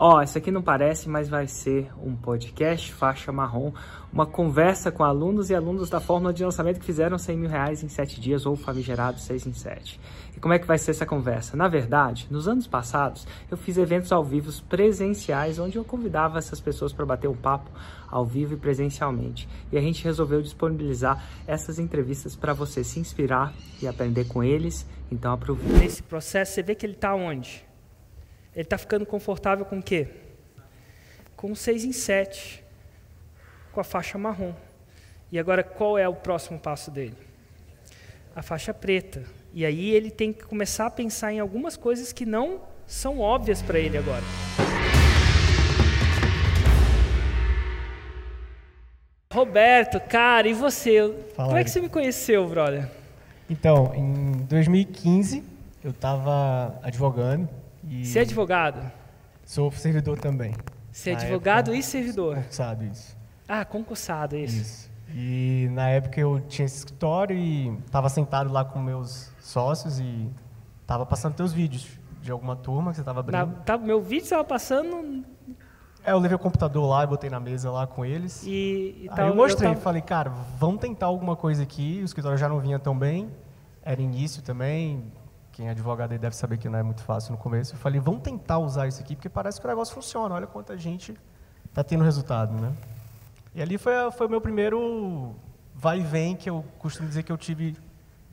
Ó, 0.00 0.18
oh, 0.18 0.22
isso 0.22 0.38
aqui 0.38 0.52
não 0.52 0.62
parece, 0.62 1.08
mas 1.08 1.28
vai 1.28 1.48
ser 1.48 1.90
um 2.00 2.14
podcast 2.14 2.92
faixa 2.92 3.32
marrom, 3.32 3.72
uma 4.12 4.24
conversa 4.24 4.92
com 4.92 5.02
alunos 5.02 5.50
e 5.50 5.56
alunos 5.56 5.90
da 5.90 5.98
fórmula 5.98 6.32
de 6.32 6.44
lançamento 6.44 6.78
que 6.78 6.86
fizeram 6.86 7.18
100 7.18 7.36
mil 7.36 7.50
reais 7.50 7.82
em 7.82 7.88
7 7.88 8.20
dias 8.20 8.46
ou 8.46 8.54
famigerado 8.54 9.18
6 9.18 9.48
em 9.48 9.52
7. 9.52 10.00
E 10.36 10.38
como 10.38 10.54
é 10.54 10.58
que 10.60 10.68
vai 10.68 10.78
ser 10.78 10.92
essa 10.92 11.04
conversa? 11.04 11.56
Na 11.56 11.66
verdade, 11.66 12.28
nos 12.30 12.46
anos 12.46 12.64
passados, 12.64 13.26
eu 13.50 13.56
fiz 13.56 13.76
eventos 13.76 14.12
ao 14.12 14.22
vivo 14.22 14.52
presenciais, 14.68 15.58
onde 15.58 15.76
eu 15.76 15.84
convidava 15.84 16.38
essas 16.38 16.60
pessoas 16.60 16.92
para 16.92 17.04
bater 17.04 17.26
um 17.26 17.34
papo 17.34 17.68
ao 18.08 18.24
vivo 18.24 18.54
e 18.54 18.56
presencialmente. 18.56 19.48
E 19.72 19.76
a 19.76 19.80
gente 19.80 20.04
resolveu 20.04 20.40
disponibilizar 20.40 21.20
essas 21.44 21.80
entrevistas 21.80 22.36
para 22.36 22.52
você 22.52 22.84
se 22.84 23.00
inspirar 23.00 23.52
e 23.82 23.88
aprender 23.88 24.28
com 24.28 24.44
eles. 24.44 24.86
Então 25.10 25.32
aproveite. 25.32 25.76
Nesse 25.76 26.04
processo, 26.04 26.52
você 26.52 26.62
vê 26.62 26.76
que 26.76 26.86
ele 26.86 26.92
está 26.92 27.12
onde? 27.16 27.67
Ele 28.58 28.64
está 28.64 28.76
ficando 28.76 29.06
confortável 29.06 29.64
com 29.64 29.78
o 29.78 29.82
quê? 29.82 30.08
Com 31.36 31.54
6 31.54 31.84
em 31.84 31.92
7, 31.92 32.64
com 33.70 33.78
a 33.78 33.84
faixa 33.84 34.18
marrom. 34.18 34.52
E 35.30 35.38
agora, 35.38 35.62
qual 35.62 35.96
é 35.96 36.08
o 36.08 36.14
próximo 36.16 36.58
passo 36.58 36.90
dele? 36.90 37.16
A 38.34 38.42
faixa 38.42 38.74
preta. 38.74 39.22
E 39.54 39.64
aí 39.64 39.90
ele 39.90 40.10
tem 40.10 40.32
que 40.32 40.42
começar 40.42 40.86
a 40.86 40.90
pensar 40.90 41.32
em 41.32 41.38
algumas 41.38 41.76
coisas 41.76 42.12
que 42.12 42.26
não 42.26 42.60
são 42.84 43.20
óbvias 43.20 43.62
para 43.62 43.78
ele 43.78 43.96
agora. 43.96 44.24
Roberto, 49.32 50.00
cara, 50.00 50.48
e 50.48 50.52
você? 50.52 51.14
Fala 51.36 51.50
Como 51.50 51.60
é 51.60 51.62
que 51.62 51.70
você 51.70 51.80
me 51.80 51.88
conheceu, 51.88 52.48
brother? 52.48 52.90
Então, 53.48 53.94
em 53.94 54.32
2015, 54.48 55.44
eu 55.84 55.92
estava 55.92 56.76
advogando 56.82 57.48
e 57.84 58.18
é 58.18 58.20
advogado? 58.22 58.90
Sou 59.44 59.70
servidor 59.72 60.18
também. 60.18 60.54
Você 60.90 61.10
é 61.10 61.14
advogado 61.14 61.70
época, 61.70 61.78
e 61.78 61.82
servidor? 61.82 62.34
Concursado, 62.36 62.84
isso. 62.84 63.16
Ah, 63.46 63.64
concursado, 63.64 64.36
isso. 64.36 64.56
Isso. 64.56 64.90
E 65.14 65.68
na 65.72 65.88
época 65.88 66.20
eu 66.20 66.40
tinha 66.48 66.66
esse 66.66 66.78
escritório 66.78 67.36
e 67.36 67.68
estava 67.86 68.08
sentado 68.08 68.52
lá 68.52 68.64
com 68.64 68.78
meus 68.78 69.30
sócios 69.40 69.98
e 69.98 70.30
estava 70.82 71.06
passando 71.06 71.34
teus 71.34 71.52
vídeos 71.52 71.88
de 72.20 72.30
alguma 72.30 72.56
turma 72.56 72.90
que 72.90 72.96
você 72.96 73.02
estava 73.02 73.20
abrindo. 73.20 73.46
Na, 73.46 73.46
tá, 73.46 73.78
meu 73.78 74.02
vídeo 74.02 74.24
estava 74.24 74.44
passando... 74.44 75.24
É, 76.04 76.12
eu 76.12 76.18
levei 76.18 76.36
o 76.36 76.38
computador 76.38 76.86
lá 76.86 77.04
e 77.04 77.06
botei 77.06 77.30
na 77.30 77.40
mesa 77.40 77.70
lá 77.70 77.86
com 77.86 78.04
eles. 78.04 78.42
E, 78.44 79.02
e 79.02 79.08
Aí 79.10 79.28
eu 79.28 79.34
mostrei, 79.34 79.68
eu 79.68 79.72
tava... 79.74 79.82
falei, 79.82 80.02
cara, 80.02 80.30
vamos 80.58 80.80
tentar 80.80 81.06
alguma 81.06 81.36
coisa 81.36 81.62
aqui. 81.62 82.00
O 82.02 82.04
escritório 82.04 82.38
já 82.38 82.48
não 82.48 82.60
vinha 82.60 82.78
tão 82.78 82.98
bem, 82.98 83.30
era 83.82 84.00
início 84.00 84.42
também, 84.42 85.12
quem 85.58 85.66
é 85.66 85.70
advogado 85.72 86.12
aí 86.12 86.18
deve 86.18 86.36
saber 86.36 86.56
que 86.56 86.68
não 86.68 86.78
é 86.78 86.84
muito 86.84 87.02
fácil 87.02 87.32
no 87.32 87.36
começo. 87.36 87.74
Eu 87.74 87.78
falei, 87.80 88.00
vamos 88.00 88.22
tentar 88.22 88.58
usar 88.58 88.86
isso 88.86 89.00
aqui, 89.00 89.16
porque 89.16 89.28
parece 89.28 89.60
que 89.60 89.66
o 89.66 89.68
negócio 89.68 89.92
funciona. 89.92 90.32
Olha 90.32 90.46
quanta 90.46 90.78
gente 90.78 91.18
está 91.68 91.82
tendo 91.82 92.04
resultado, 92.04 92.52
né? 92.52 92.72
E 93.56 93.60
ali 93.60 93.76
foi, 93.76 93.92
foi 94.12 94.28
o 94.28 94.30
meu 94.30 94.40
primeiro 94.40 95.34
vai 95.74 95.98
e 95.98 96.02
vem 96.04 96.36
que 96.36 96.48
eu 96.48 96.64
costumo 96.78 97.08
dizer 97.08 97.24
que 97.24 97.32
eu 97.32 97.36
tive 97.36 97.76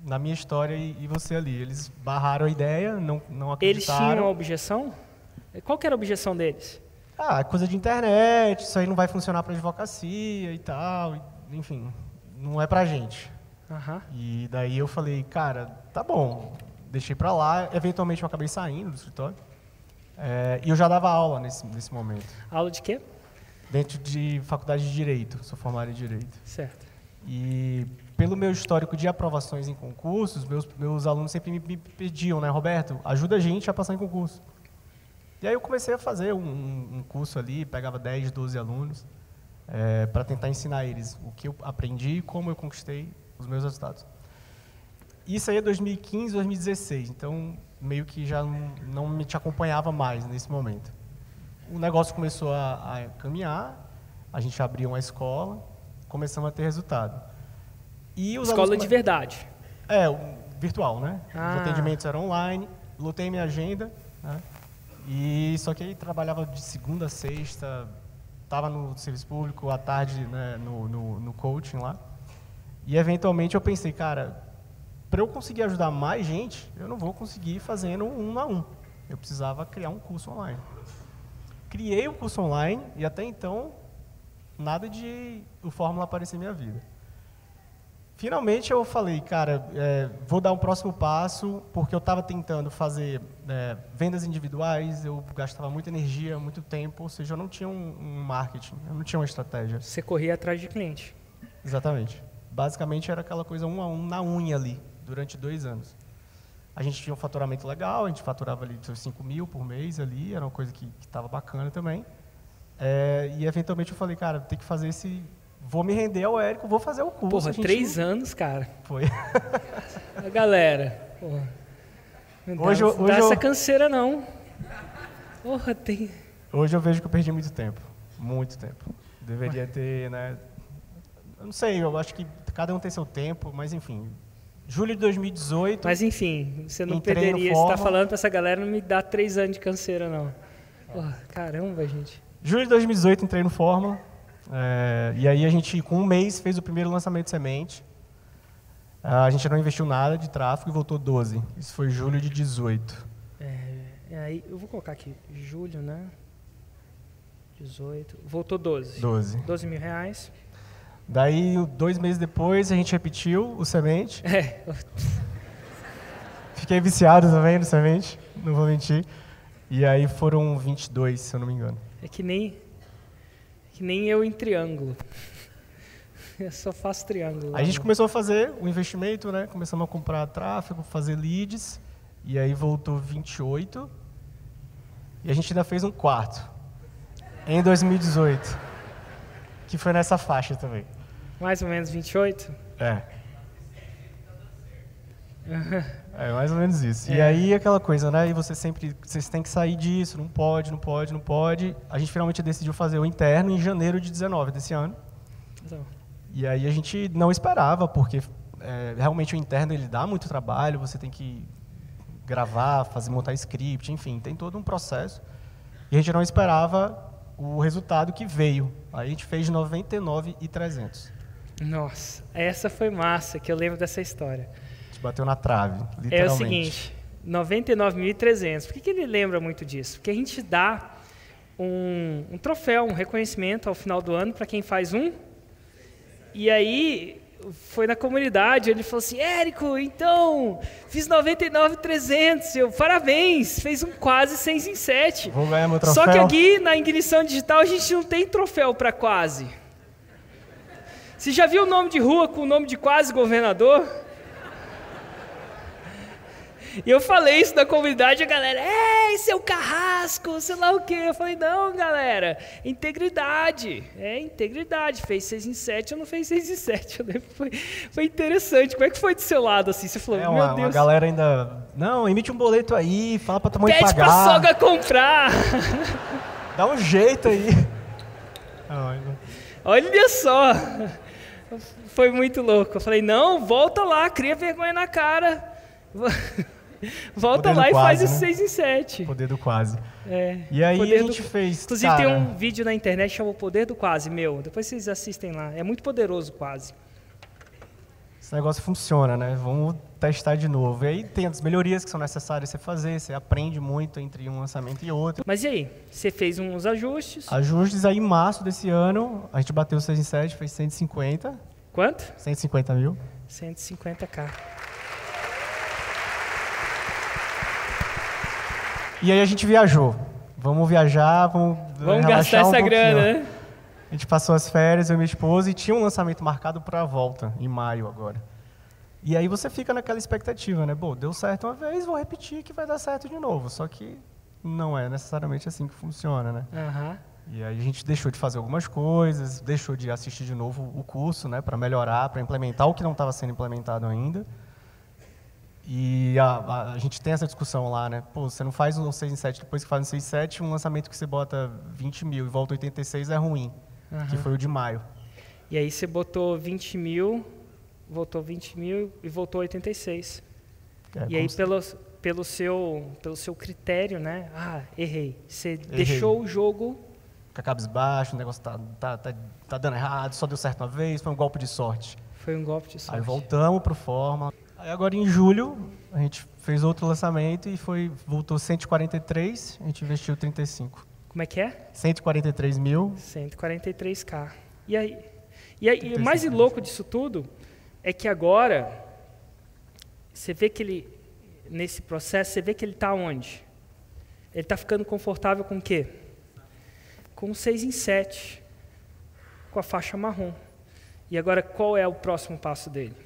na 0.04 0.20
minha 0.20 0.36
história 0.36 0.76
e, 0.76 0.96
e 1.00 1.08
você 1.08 1.34
ali. 1.34 1.60
Eles 1.60 1.92
barraram 2.04 2.46
a 2.46 2.50
ideia, 2.50 2.94
não, 2.94 3.20
não 3.28 3.52
acreditaram. 3.52 4.06
Eles 4.06 4.14
tinham 4.14 4.30
objeção? 4.30 4.94
Qual 5.64 5.80
que 5.80 5.88
era 5.88 5.96
a 5.96 5.98
objeção 5.98 6.38
deles? 6.38 6.80
Ah, 7.18 7.44
coisa 7.44 7.68
de 7.68 7.76
internet, 7.76 8.60
isso 8.60 8.78
aí 8.78 8.86
não 8.86 8.96
vai 8.96 9.08
funcionar 9.08 9.42
para 9.42 9.54
advocacia 9.54 10.54
e 10.54 10.60
tal. 10.60 11.16
Enfim, 11.52 11.92
não 12.38 12.62
é 12.62 12.68
para 12.68 12.86
gente. 12.86 13.32
Uhum. 13.68 14.00
E 14.14 14.48
daí 14.52 14.78
eu 14.78 14.86
falei, 14.86 15.24
cara, 15.24 15.66
tá 15.92 16.04
bom, 16.04 16.54
deixei 16.96 17.16
para 17.16 17.34
lá. 17.34 17.70
Eventualmente 17.74 18.24
eu 18.24 18.28
acabei 18.28 18.48
saindo 18.48 18.92
do 18.92 18.96
escritório. 18.96 19.36
É, 20.18 20.62
e 20.64 20.70
eu 20.70 20.76
já 20.76 20.88
dava 20.88 21.10
aula 21.10 21.40
nesse, 21.40 21.66
nesse 21.68 21.94
momento. 21.94 22.26
Aula 22.50 22.72
de 22.72 22.82
quê? 22.82 23.02
Dentro 23.70 23.98
de 23.98 24.42
faculdade 24.46 24.88
de 24.88 24.94
Direito. 24.94 25.44
Sou 25.44 25.58
formado 25.58 25.92
em 25.92 25.94
Direito. 25.94 26.38
Certo. 26.46 26.86
E 27.28 27.86
pelo 28.16 28.38
meu 28.38 28.52
histórico 28.52 28.96
de 28.96 29.08
aprovações 29.08 29.68
em 29.68 29.74
concursos, 29.74 30.46
meus, 30.46 30.66
meus 30.78 31.06
alunos 31.06 31.32
sempre 31.32 31.52
me, 31.52 31.60
me 31.60 31.76
pediam, 31.76 32.40
né, 32.40 32.50
Roberto, 32.50 33.00
ajuda 33.04 33.36
a 33.36 33.40
gente 33.40 33.70
a 33.70 33.74
passar 33.74 33.94
em 33.94 33.98
concurso. 33.98 34.42
E 35.42 35.48
aí 35.48 35.54
eu 35.54 35.60
comecei 35.60 35.94
a 35.94 35.98
fazer 35.98 36.34
um, 36.34 36.98
um 37.00 37.04
curso 37.08 37.38
ali, 37.38 37.66
pegava 37.66 38.00
10, 38.00 38.32
12 38.32 38.58
alunos, 38.58 39.06
é, 39.68 40.06
para 40.06 40.24
tentar 40.24 40.48
ensinar 40.48 40.86
eles 40.86 41.20
o 41.26 41.32
que 41.32 41.48
eu 41.48 41.56
aprendi 41.62 42.18
e 42.18 42.22
como 42.22 42.50
eu 42.52 42.56
conquistei 42.56 43.10
os 43.38 43.48
meus 43.48 43.64
resultados. 43.64 44.06
Isso 45.28 45.50
aí 45.50 45.58
é 45.58 45.62
2015, 45.62 46.34
2016, 46.34 47.10
então 47.10 47.58
meio 47.82 48.06
que 48.06 48.26
já 48.26 48.44
não, 48.44 48.72
não 48.88 49.08
me 49.08 49.26
te 49.26 49.36
acompanhava 49.36 49.92
mais 49.92 50.26
nesse 50.26 50.52
momento. 50.52 50.94
O 51.72 51.80
negócio 51.80 52.14
começou 52.14 52.54
a, 52.54 52.74
a 52.74 53.10
caminhar, 53.18 53.90
a 54.32 54.40
gente 54.40 54.62
abriu 54.62 54.90
uma 54.90 55.00
escola, 55.00 55.64
começamos 56.08 56.48
a 56.50 56.52
ter 56.52 56.64
resultado. 56.64 57.22
E 58.16 58.38
os 58.38 58.50
escola 58.50 58.78
de 58.78 58.88
verdade? 58.88 59.48
É, 59.90 60.06
virtual, 60.60 61.00
né? 61.00 61.20
Ah. 61.34 61.56
Os 61.56 61.62
atendimentos 61.62 62.06
eram 62.06 62.26
online, 62.26 62.70
lotei 62.98 63.30
minha 63.30 63.44
agenda, 63.44 63.92
né? 64.24 64.42
E 65.08 65.56
só 65.60 65.74
que 65.74 65.84
aí 65.84 65.94
trabalhava 65.94 66.46
de 66.46 66.62
segunda 66.62 67.06
a 67.06 67.10
sexta, 67.10 67.88
estava 68.44 68.70
no 68.70 68.98
serviço 68.98 69.28
público, 69.28 69.70
à 69.70 69.78
tarde 69.78 70.26
né, 70.26 70.58
no, 70.58 70.88
no, 70.88 71.20
no 71.20 71.34
coaching 71.34 71.78
lá. 71.78 71.96
E 72.88 72.98
eventualmente 72.98 73.56
eu 73.56 73.62
pensei, 73.62 73.92
cara, 73.92 74.42
para 75.16 75.22
eu 75.22 75.30
conseguir 75.30 75.64
ajudar 75.64 75.90
mais 75.92 76.26
gente, 76.26 76.70
eu 76.76 76.90
não 76.90 76.98
vou 76.98 77.14
conseguir 77.14 77.62
fazendo 77.62 78.04
um 78.04 78.38
a 78.38 78.46
um. 78.46 78.66
Eu 79.10 79.16
precisava 79.16 79.66
criar 79.66 79.88
um 79.88 79.98
curso 79.98 80.30
online. 80.30 80.60
Criei 81.70 82.06
o 82.06 82.12
um 82.12 82.14
curso 82.14 82.42
online 82.42 82.84
e 82.98 83.06
até 83.06 83.24
então 83.24 83.72
nada 84.58 84.90
de 84.90 85.42
o 85.64 85.72
Fórmula 85.72 86.04
aparecer 86.04 86.36
em 86.36 86.40
minha 86.40 86.52
vida. 86.52 86.84
Finalmente 88.18 88.74
eu 88.74 88.84
falei, 88.84 89.22
cara, 89.22 89.66
é, 89.74 90.10
vou 90.28 90.42
dar 90.42 90.52
um 90.52 90.58
próximo 90.58 90.92
passo, 90.92 91.64
porque 91.72 91.96
eu 91.96 92.00
estava 92.00 92.22
tentando 92.22 92.70
fazer 92.70 93.22
é, 93.48 93.78
vendas 93.94 94.26
individuais, 94.26 95.06
eu 95.06 95.24
gastava 95.34 95.70
muita 95.70 95.88
energia, 95.88 96.38
muito 96.38 96.62
tempo, 96.62 97.04
ou 97.04 97.08
seja, 97.08 97.36
eu 97.36 97.38
não 97.38 97.48
tinha 97.48 97.70
um, 97.70 97.96
um 97.98 98.22
marketing, 98.22 98.76
eu 98.86 98.94
não 98.94 99.04
tinha 99.04 99.18
uma 99.18 99.26
estratégia. 99.26 99.80
Você 99.80 100.02
corria 100.02 100.34
atrás 100.34 100.60
de 100.60 100.68
cliente. 100.68 101.16
Exatamente. 101.64 102.22
Basicamente 102.52 103.10
era 103.10 103.22
aquela 103.22 103.46
coisa 103.46 103.66
um 103.66 103.82
a 103.82 103.88
um 103.88 104.06
na 104.06 104.22
unha 104.22 104.58
ali 104.58 104.78
durante 105.06 105.38
dois 105.38 105.66
anos. 105.66 105.96
A 106.76 106.84
gente 106.84 107.02
tinha 107.02 107.14
um 107.14 107.18
faturamento 107.18 107.66
legal, 107.66 108.06
a 108.06 108.08
gente 108.10 108.22
faturava 108.22 108.66
ali 108.66 108.78
5 108.82 109.24
mil 109.24 109.48
por 109.48 109.64
mês 109.64 110.00
ali, 110.00 110.36
era 110.36 110.44
uma 110.44 110.52
coisa 110.52 110.74
que 110.74 110.90
estava 111.00 111.28
bacana 111.28 111.72
também. 111.72 112.06
É, 112.78 113.34
e 113.38 113.46
eventualmente 113.46 113.92
eu 113.92 113.98
falei, 113.98 114.16
cara, 114.16 114.42
tem 114.42 114.58
que 114.58 114.66
fazer 114.66 114.90
esse. 114.90 115.24
Vou 115.62 115.84
me 115.84 115.94
render 115.94 116.26
ao 116.26 116.40
Érico, 116.40 116.68
vou 116.68 116.80
fazer 116.80 117.02
o 117.02 117.10
curso. 117.10 117.30
Porra, 117.30 117.54
gente... 117.54 117.64
três 117.64 117.98
anos, 117.98 118.34
cara. 118.34 118.70
Foi. 118.84 119.04
A 120.18 120.30
galera, 120.30 121.16
porra. 121.20 121.48
Não 122.46 122.64
hoje, 122.64 122.82
dá, 122.82 122.88
hoje 122.88 123.08
dá 123.08 123.20
eu... 123.20 123.26
essa 123.26 123.36
canseira, 123.36 123.90
não. 123.90 124.24
Porra, 125.42 125.74
tem. 125.74 126.12
Hoje 126.52 126.76
eu 126.76 126.82
vejo 126.82 127.00
que 127.00 127.08
eu 127.08 127.12
perdi 127.12 127.32
muito 127.32 127.52
tempo. 127.52 127.82
Muito 128.20 128.58
tempo. 128.58 128.94
Deveria 129.22 129.66
ter, 129.66 130.10
né? 130.12 130.38
Eu 131.40 131.46
não 131.46 131.54
sei, 131.54 131.82
eu 131.82 131.98
acho 131.98 132.14
que 132.14 132.28
cada 132.54 132.76
um 132.76 132.80
tem 132.80 132.92
seu 132.92 133.06
tempo, 133.06 133.52
mas 133.54 133.74
enfim, 133.74 134.10
Julho 134.68 134.96
de 134.96 135.02
2018. 135.02 135.84
Mas 135.84 136.02
enfim, 136.02 136.66
você 136.68 136.86
não 136.86 137.00
perderia. 137.00 137.54
Você 137.54 137.62
está 137.62 137.78
falando 137.78 138.08
para 138.08 138.16
essa 138.16 138.30
galera 138.30 138.62
não 138.62 138.68
me 138.68 138.82
dá 138.82 139.02
três 139.02 139.38
anos 139.38 139.58
de 139.58 139.60
canseira, 139.60 140.10
não. 140.10 140.34
Caramba, 141.30 141.88
gente. 141.88 142.22
Julho 142.42 142.64
de 142.64 142.70
2018 142.70 143.26
entrei 143.26 143.44
no 143.44 143.50
Fórmula. 143.50 144.00
É, 144.52 145.14
e 145.18 145.28
aí 145.28 145.46
a 145.46 145.50
gente, 145.50 145.82
com 145.82 145.98
um 145.98 146.06
mês, 146.06 146.40
fez 146.40 146.58
o 146.58 146.62
primeiro 146.62 146.90
lançamento 146.90 147.26
de 147.26 147.32
semente. 147.32 147.84
A 149.04 149.30
gente 149.30 149.48
não 149.48 149.58
investiu 149.58 149.86
nada 149.86 150.18
de 150.18 150.30
tráfego 150.30 150.72
e 150.72 150.74
voltou 150.74 150.98
12. 150.98 151.42
Isso 151.58 151.74
foi 151.74 151.90
julho 151.90 152.20
de 152.20 152.30
18. 152.30 153.06
É, 153.40 153.46
é, 154.10 154.20
aí, 154.20 154.44
eu 154.50 154.58
vou 154.58 154.68
colocar 154.68 154.92
aqui, 154.94 155.16
julho, 155.34 155.82
né? 155.82 156.08
18. 157.60 158.18
Voltou 158.26 158.58
12. 158.58 159.00
12. 159.00 159.38
12 159.40 159.68
mil 159.68 159.80
reais. 159.80 160.32
Daí, 161.08 161.56
dois 161.78 161.98
meses 161.98 162.18
depois, 162.18 162.72
a 162.72 162.76
gente 162.76 162.92
repetiu 162.92 163.56
o 163.58 163.66
semente. 163.66 164.26
É. 164.26 164.64
Fiquei 166.56 166.80
viciado 166.82 167.30
também 167.30 167.60
no 167.60 167.66
semente, 167.66 168.20
não 168.44 168.56
vou 168.56 168.66
mentir. 168.66 169.06
E 169.70 169.86
aí 169.86 170.08
foram 170.08 170.58
22, 170.58 171.20
se 171.20 171.36
eu 171.36 171.40
não 171.40 171.48
me 171.48 171.54
engano. 171.54 171.78
É 172.02 172.08
que 172.08 172.24
nem, 172.24 172.58
que 173.74 173.84
nem 173.84 174.06
eu 174.06 174.24
em 174.24 174.32
triângulo. 174.32 174.96
Eu 176.38 176.52
só 176.52 176.74
faço 176.74 177.06
triângulo. 177.06 177.56
Aí 177.56 177.64
a 177.64 177.66
gente 177.66 177.80
começou 177.80 178.08
a 178.08 178.10
fazer 178.10 178.54
o 178.60 178.68
investimento, 178.68 179.32
né? 179.32 179.48
Começamos 179.48 179.86
a 179.86 179.88
comprar 179.88 180.28
tráfego, 180.28 180.84
fazer 180.84 181.16
leads. 181.16 181.80
E 182.26 182.38
aí 182.38 182.54
voltou 182.54 182.98
28. 182.98 183.90
E 185.24 185.32
a 185.32 185.34
gente 185.34 185.54
ainda 185.54 185.64
fez 185.64 185.86
um 185.86 185.92
quarto. 185.92 186.46
Em 187.48 187.64
2018. 187.64 188.65
Que 189.76 189.80
foi 189.80 189.92
nessa 189.92 190.18
faixa 190.18 190.56
também. 190.56 190.86
Mais 191.38 191.62
ou 191.62 191.68
menos 191.68 191.90
28? 191.90 192.50
É. 192.80 193.02
É 196.18 196.32
mais 196.32 196.50
ou 196.50 196.58
menos 196.58 196.82
isso. 196.82 197.12
É. 197.12 197.16
E 197.16 197.22
aí 197.22 197.54
aquela 197.54 197.78
coisa, 197.78 198.10
né? 198.10 198.30
E 198.30 198.32
você 198.32 198.56
sempre, 198.56 198.96
vocês 199.06 199.28
têm 199.28 199.44
que 199.44 199.50
sair 199.50 199.76
disso, 199.76 200.18
não 200.18 200.30
pode, 200.30 200.72
não 200.72 200.78
pode, 200.78 201.12
não 201.12 201.20
pode. 201.20 201.76
A 201.90 202.00
gente 202.00 202.10
finalmente 202.10 202.42
decidiu 202.42 202.72
fazer 202.72 203.00
o 203.00 203.06
interno 203.06 203.52
em 203.52 203.60
janeiro 203.60 204.00
de 204.00 204.10
19 204.10 204.54
desse 204.54 204.74
ano. 204.74 204.96
Então. 205.66 205.86
E 206.34 206.48
aí 206.48 206.66
a 206.66 206.72
gente 206.72 207.12
não 207.14 207.30
esperava, 207.30 207.86
porque 207.86 208.22
é, 208.62 208.96
realmente 208.98 209.36
o 209.36 209.38
interno 209.38 209.74
ele 209.74 209.90
dá 209.90 210.08
muito 210.08 210.30
trabalho, 210.30 210.80
você 210.80 210.98
tem 210.98 211.10
que 211.10 211.46
gravar, 212.26 212.86
fazer 212.86 213.12
montar 213.12 213.34
script, 213.34 213.92
enfim, 213.92 214.22
tem 214.22 214.38
todo 214.38 214.58
um 214.58 214.64
processo. 214.64 215.22
E 215.92 215.98
a 215.98 216.02
gente 216.02 216.14
não 216.14 216.22
esperava 216.22 217.05
o 217.38 217.60
resultado 217.60 218.14
que 218.14 218.26
veio. 218.26 218.72
Aí 218.94 219.08
a 219.08 219.10
gente 219.10 219.26
fez 219.26 219.50
99 219.50 220.36
e 220.40 220.48
300. 220.48 221.12
Nossa, 221.62 222.24
essa 222.34 222.70
foi 222.70 222.90
massa, 222.90 223.40
que 223.40 223.52
eu 223.52 223.56
lembro 223.56 223.78
dessa 223.78 224.02
história. 224.02 224.50
A 224.54 224.94
gente 224.94 225.02
bateu 225.02 225.26
na 225.26 225.36
trave, 225.36 225.84
literalmente. 226.02 226.16
É 226.16 226.26
o 226.26 226.38
seguinte, 226.38 226.96
99.300. 227.28 228.66
Por 228.66 228.74
que, 228.74 228.82
que 228.82 228.90
ele 228.90 229.06
lembra 229.06 229.40
muito 229.40 229.66
disso? 229.66 229.98
Porque 229.98 230.12
a 230.12 230.14
gente 230.14 230.42
dá 230.42 230.96
um, 231.58 232.26
um 232.32 232.38
troféu, 232.38 232.86
um 232.86 232.94
reconhecimento 232.94 233.70
ao 233.70 233.76
final 233.76 234.02
do 234.02 234.14
ano 234.14 234.34
para 234.34 234.46
quem 234.46 234.62
faz 234.62 234.94
um. 234.94 235.12
E 236.34 236.50
aí 236.50 237.22
foi 237.52 237.86
na 237.86 237.96
comunidade, 237.96 238.70
ele 238.72 238.84
falou 238.84 239.00
assim, 239.00 239.20
Érico, 239.20 239.78
então, 239.78 240.60
fiz 240.88 241.08
99,300, 241.08 242.56
eu, 242.56 242.72
parabéns, 242.72 243.60
fez 243.60 243.84
um 243.84 243.92
quase 243.92 244.38
6 244.38 244.68
em 244.68 244.76
7. 244.76 245.30
Vou 245.30 245.46
ganhar 245.48 245.68
meu 245.68 245.80
troféu. 245.80 246.04
Só 246.04 246.12
que 246.12 246.18
aqui, 246.18 246.60
na 246.60 246.76
ignição 246.76 247.24
digital, 247.24 247.60
a 247.60 247.66
gente 247.66 247.94
não 247.94 248.04
tem 248.04 248.28
troféu 248.28 248.74
para 248.74 248.92
quase. 248.92 249.48
Você 251.18 251.32
já 251.32 251.46
viu 251.48 251.64
o 251.64 251.66
nome 251.66 251.90
de 251.90 252.00
rua 252.00 252.28
com 252.28 252.42
o 252.42 252.46
nome 252.46 252.68
de 252.68 252.78
quase 252.78 253.14
governador? 253.14 254.05
E 256.84 256.90
eu 256.90 257.00
falei 257.00 257.42
isso 257.42 257.56
na 257.56 257.66
comunidade, 257.66 258.24
a 258.24 258.26
galera, 258.26 258.60
é, 258.60 259.18
seu 259.18 259.40
carrasco, 259.40 260.42
sei 260.42 260.56
lá 260.56 260.72
o 260.72 260.82
quê. 260.82 261.06
Eu 261.08 261.14
falei, 261.14 261.36
não, 261.36 261.76
galera, 261.76 262.38
integridade. 262.64 263.84
É, 263.98 264.20
integridade. 264.20 265.02
Fez 265.04 265.24
6 265.26 265.46
em 265.46 265.54
7, 265.54 265.92
eu 265.92 265.98
não 265.98 266.06
fez 266.06 266.28
6 266.28 266.50
em 266.50 266.56
7. 266.56 267.00
Eu 267.00 267.06
lembro, 267.06 267.24
foi, 267.36 267.52
foi 267.92 268.04
interessante. 268.06 268.76
Como 268.76 268.86
é 268.86 268.90
que 268.90 268.98
foi 268.98 269.14
do 269.14 269.22
seu 269.22 269.42
lado, 269.42 269.70
assim? 269.70 269.88
Você 269.88 270.00
falou, 270.00 270.20
é, 270.20 270.28
uma, 270.28 270.48
meu 270.48 270.56
Deus. 270.56 270.70
a 270.70 270.72
galera 270.72 271.06
ainda, 271.06 271.66
não, 271.76 272.10
emite 272.10 272.32
um 272.32 272.36
boleto 272.36 272.74
aí, 272.76 273.20
fala 273.20 273.40
pra 273.40 273.52
tua 273.52 273.62
mãe 273.62 273.74
Pede 273.74 273.84
pagar. 273.86 274.06
Pede 274.06 274.16
pra 274.16 274.34
sogra 274.34 274.56
comprar. 274.56 275.32
Dá 276.58 276.66
um 276.66 276.78
jeito 276.78 277.28
aí. 277.28 277.50
Olha 279.64 280.10
só. 280.10 280.54
Foi 281.88 282.12
muito 282.12 282.42
louco. 282.42 282.78
Eu 282.78 282.82
falei, 282.82 283.02
não, 283.02 283.46
volta 283.46 283.84
lá, 283.84 284.10
cria 284.10 284.36
vergonha 284.36 284.74
na 284.74 284.88
cara. 284.88 285.44
Volta 287.16 287.52
lá 287.52 287.70
e 287.70 287.74
faz 287.74 288.02
né? 288.02 288.08
6 288.08 288.40
em 288.40 288.48
7. 288.48 289.06
Poder 289.06 289.28
do 289.28 289.38
quase. 289.38 289.78
É, 290.08 290.40
e 290.52 290.64
aí 290.64 290.82
a 290.82 290.98
gente 291.00 291.22
do... 291.22 291.28
fez. 291.28 291.64
Inclusive 291.64 291.92
cara... 291.92 292.04
tem 292.04 292.16
um 292.16 292.36
vídeo 292.36 292.64
na 292.64 292.74
internet 292.74 293.12
que 293.12 293.18
chama 293.18 293.32
O 293.32 293.34
Poder 293.34 293.66
do 293.66 293.76
Quase, 293.76 294.10
meu. 294.10 294.42
Depois 294.42 294.68
vocês 294.68 294.88
assistem 294.88 295.32
lá. 295.32 295.52
É 295.54 295.64
muito 295.64 295.82
poderoso 295.82 296.32
quase. 296.34 296.74
Esse 298.26 298.34
negócio 298.34 298.64
funciona, 298.64 299.16
né? 299.16 299.36
Vamos 299.36 299.76
testar 300.00 300.36
de 300.36 300.48
novo. 300.48 300.84
E 300.84 300.88
aí 300.88 301.04
tem 301.04 301.28
as 301.28 301.42
melhorias 301.42 301.86
que 301.86 301.92
são 301.92 302.00
necessárias 302.00 302.50
você 302.50 302.58
fazer, 302.58 303.00
você 303.00 303.14
aprende 303.14 303.60
muito 303.60 304.00
entre 304.00 304.28
um 304.28 304.40
lançamento 304.40 304.84
e 304.84 304.92
outro. 304.92 305.24
Mas 305.28 305.44
e 305.44 305.48
aí? 305.48 305.72
Você 305.92 306.10
fez 306.10 306.40
uns 306.40 306.66
ajustes? 306.66 307.32
Ajustes 307.32 307.86
aí 307.86 307.98
em 307.98 308.02
março 308.02 308.44
desse 308.44 308.68
ano, 308.68 309.30
a 309.32 309.40
gente 309.40 309.54
bateu 309.54 309.80
6 309.80 310.00
em 310.00 310.04
7, 310.04 310.36
fez 310.38 310.52
150. 310.54 311.40
Quanto? 311.72 312.14
150 312.18 312.74
mil. 312.74 312.98
150k. 313.30 314.32
E 319.06 319.12
aí 319.12 319.22
a 319.22 319.26
gente 319.26 319.46
viajou. 319.46 319.96
Vamos 320.36 320.68
viajar, 320.68 321.28
vamos. 321.28 321.60
Vamos 321.78 322.08
gastar 322.08 322.40
essa 322.40 322.58
um 322.58 322.66
grana, 322.66 323.02
né? 323.14 323.28
A 323.88 323.94
gente 323.94 324.08
passou 324.08 324.34
as 324.34 324.50
férias, 324.50 324.90
eu 324.90 324.96
e 324.96 324.98
minha 324.98 325.06
esposa, 325.06 325.48
e 325.48 325.54
tinha 325.54 325.78
um 325.78 325.84
lançamento 325.84 326.24
marcado 326.24 326.60
para 326.60 326.82
a 326.82 326.86
volta, 326.86 327.32
em 327.40 327.48
maio 327.48 327.88
agora. 327.88 328.20
E 329.04 329.16
aí 329.16 329.28
você 329.28 329.48
fica 329.48 329.76
naquela 329.76 330.00
expectativa, 330.00 330.66
né? 330.66 330.74
Bom, 330.74 330.96
deu 330.96 331.14
certo 331.14 331.46
uma 331.46 331.54
vez, 331.54 331.86
vou 331.86 331.96
repetir 331.96 332.42
que 332.42 332.52
vai 332.52 332.66
dar 332.66 332.80
certo 332.80 333.08
de 333.08 333.20
novo. 333.20 333.48
Só 333.48 333.68
que 333.68 333.96
não 334.44 334.76
é 334.76 334.90
necessariamente 334.90 335.48
assim 335.48 335.68
que 335.68 335.76
funciona, 335.76 336.32
né? 336.32 336.46
Uhum. 336.52 336.98
E 337.28 337.44
aí 337.44 337.60
a 337.60 337.62
gente 337.62 337.86
deixou 337.86 338.10
de 338.10 338.18
fazer 338.18 338.40
algumas 338.40 338.68
coisas, 338.68 339.40
deixou 339.40 339.76
de 339.76 339.92
assistir 339.92 340.24
de 340.24 340.34
novo 340.34 340.74
o 340.76 340.84
curso, 340.84 341.30
né? 341.30 341.42
Para 341.42 341.56
melhorar, 341.56 342.10
para 342.10 342.22
implementar 342.22 342.68
o 342.68 342.74
que 342.74 342.82
não 342.82 342.94
estava 342.94 343.12
sendo 343.12 343.34
implementado 343.34 343.86
ainda. 343.86 344.26
E 345.68 346.18
a, 346.20 346.26
a, 346.26 346.72
a, 346.74 346.78
gente 346.78 347.02
tem 347.02 347.14
essa 347.14 347.26
discussão 347.26 347.70
lá, 347.72 347.90
né? 347.90 348.04
Pô, 348.14 348.30
você 348.30 348.44
não 348.44 348.52
faz 348.52 348.78
um 348.78 348.92
6 348.92 349.12
em 349.12 349.16
7, 349.16 349.42
depois 349.42 349.64
que 349.64 349.70
faz 349.70 349.82
um 349.82 349.90
6 349.90 350.04
em 350.04 350.06
7, 350.06 350.44
um 350.44 350.52
lançamento 350.52 350.90
que 350.90 350.96
você 350.96 351.08
bota 351.08 351.52
20 351.74 352.06
mil 352.06 352.26
e 352.26 352.30
volta 352.30 352.54
86 352.54 353.10
é 353.10 353.16
ruim, 353.16 353.52
uhum. 353.92 354.06
que 354.08 354.16
foi 354.18 354.34
o 354.34 354.38
de 354.38 354.48
maio. 354.48 354.82
E 355.50 355.58
aí 355.58 355.72
você 355.72 355.88
botou 355.88 356.38
20 356.38 356.78
mil, 356.78 357.26
voltou 357.90 358.22
20 358.22 358.60
mil 358.60 358.94
e 359.02 359.10
voltou 359.10 359.42
86. 359.42 360.22
É, 360.96 361.06
e 361.10 361.18
aí 361.18 361.28
pelo, 361.36 361.60
pelo, 362.00 362.24
seu, 362.24 362.92
pelo 363.02 363.16
seu 363.16 363.34
critério, 363.34 364.00
né? 364.00 364.30
Ah, 364.36 364.62
errei. 364.78 365.18
Você 365.28 365.54
errei. 365.54 365.86
deixou 365.86 366.22
o 366.22 366.28
jogo... 366.28 366.80
Com 367.34 367.42
a 367.42 367.44
cabisbaixo, 367.44 368.16
o 368.16 368.18
negócio 368.18 368.42
tá, 368.42 368.60
tá, 368.80 368.98
tá, 368.98 369.14
tá 369.48 369.58
dando 369.58 369.76
errado, 369.76 370.14
só 370.14 370.26
deu 370.26 370.38
certo 370.38 370.62
uma 370.62 370.70
vez, 370.70 371.02
foi 371.02 371.12
um 371.12 371.16
golpe 371.16 371.38
de 371.38 371.48
sorte. 371.48 371.98
Foi 372.14 372.36
um 372.36 372.44
golpe 372.44 372.70
de 372.70 372.80
sorte. 372.80 372.98
Aí 372.98 373.06
voltamos 373.06 373.62
pro 373.62 373.76
Fórmula. 373.76 374.32
Aí 374.66 374.72
agora 374.72 374.96
em 374.96 375.06
julho 375.06 375.72
a 375.92 376.00
gente 376.00 376.26
fez 376.38 376.64
outro 376.64 376.88
lançamento 376.88 377.48
e 377.48 377.56
foi 377.56 377.92
voltou 378.08 378.40
143, 378.40 379.60
a 379.62 379.68
gente 379.68 379.86
investiu 379.86 380.18
35. 380.18 380.88
Como 381.08 381.22
é 381.22 381.28
que 381.28 381.40
é? 381.40 381.70
143 381.72 382.58
mil. 382.58 382.96
143k. 382.98 384.32
E 384.68 384.76
aí, 384.76 384.98
e 385.62 385.70
aí 385.70 385.94
o 385.94 386.00
mais 386.00 386.26
louco 386.26 386.60
disso 386.60 386.84
tudo 386.84 387.30
é 387.84 387.94
que 387.94 388.08
agora 388.08 388.84
você 390.12 390.34
vê 390.34 390.50
que 390.50 390.64
ele 390.64 390.90
nesse 391.48 391.84
processo 391.84 392.32
você 392.32 392.42
vê 392.42 392.56
que 392.56 392.66
ele 392.66 392.72
está 392.72 392.92
onde? 392.92 393.46
Ele 394.34 394.42
está 394.42 394.58
ficando 394.58 394.84
confortável 394.84 395.44
com 395.44 395.60
o 395.60 395.62
quê? 395.62 395.86
Com 397.14 397.36
6 397.36 397.66
em 397.66 397.72
7, 397.72 398.42
com 399.52 399.60
a 399.60 399.64
faixa 399.64 399.96
marrom. 399.96 400.34
E 401.12 401.20
agora 401.20 401.44
qual 401.44 401.78
é 401.78 401.88
o 401.88 401.94
próximo 401.94 402.36
passo 402.40 402.68
dele? 402.68 403.05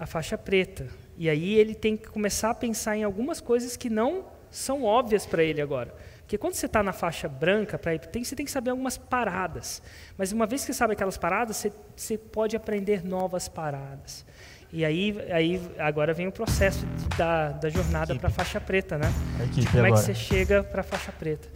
A 0.00 0.06
faixa 0.06 0.38
preta. 0.38 0.88
E 1.18 1.28
aí 1.28 1.54
ele 1.54 1.74
tem 1.74 1.94
que 1.94 2.08
começar 2.08 2.48
a 2.48 2.54
pensar 2.54 2.96
em 2.96 3.04
algumas 3.04 3.38
coisas 3.38 3.76
que 3.76 3.90
não 3.90 4.24
são 4.50 4.82
óbvias 4.82 5.26
para 5.26 5.44
ele 5.44 5.60
agora. 5.60 5.94
Porque 6.20 6.38
quando 6.38 6.54
você 6.54 6.64
está 6.64 6.82
na 6.82 6.92
faixa 6.92 7.28
branca, 7.28 7.78
para 7.78 7.92
você 7.92 8.34
tem 8.34 8.46
que 8.46 8.50
saber 8.50 8.70
algumas 8.70 8.96
paradas. 8.96 9.82
Mas 10.16 10.32
uma 10.32 10.46
vez 10.46 10.62
que 10.62 10.68
você 10.68 10.78
sabe 10.78 10.94
aquelas 10.94 11.18
paradas, 11.18 11.58
você, 11.58 11.72
você 11.94 12.16
pode 12.16 12.56
aprender 12.56 13.04
novas 13.04 13.46
paradas. 13.46 14.24
E 14.72 14.84
aí, 14.84 15.18
aí 15.30 15.60
agora 15.78 16.14
vem 16.14 16.28
o 16.28 16.32
processo 16.32 16.86
da, 17.18 17.50
da 17.50 17.68
jornada 17.68 18.14
para 18.14 18.28
a 18.28 18.32
faixa 18.32 18.60
preta, 18.60 18.96
né? 18.96 19.12
Como 19.70 19.86
é 19.86 19.90
que 19.90 19.98
você 19.98 20.14
chega 20.14 20.62
para 20.62 20.80
a 20.80 20.84
faixa 20.84 21.12
preta? 21.12 21.48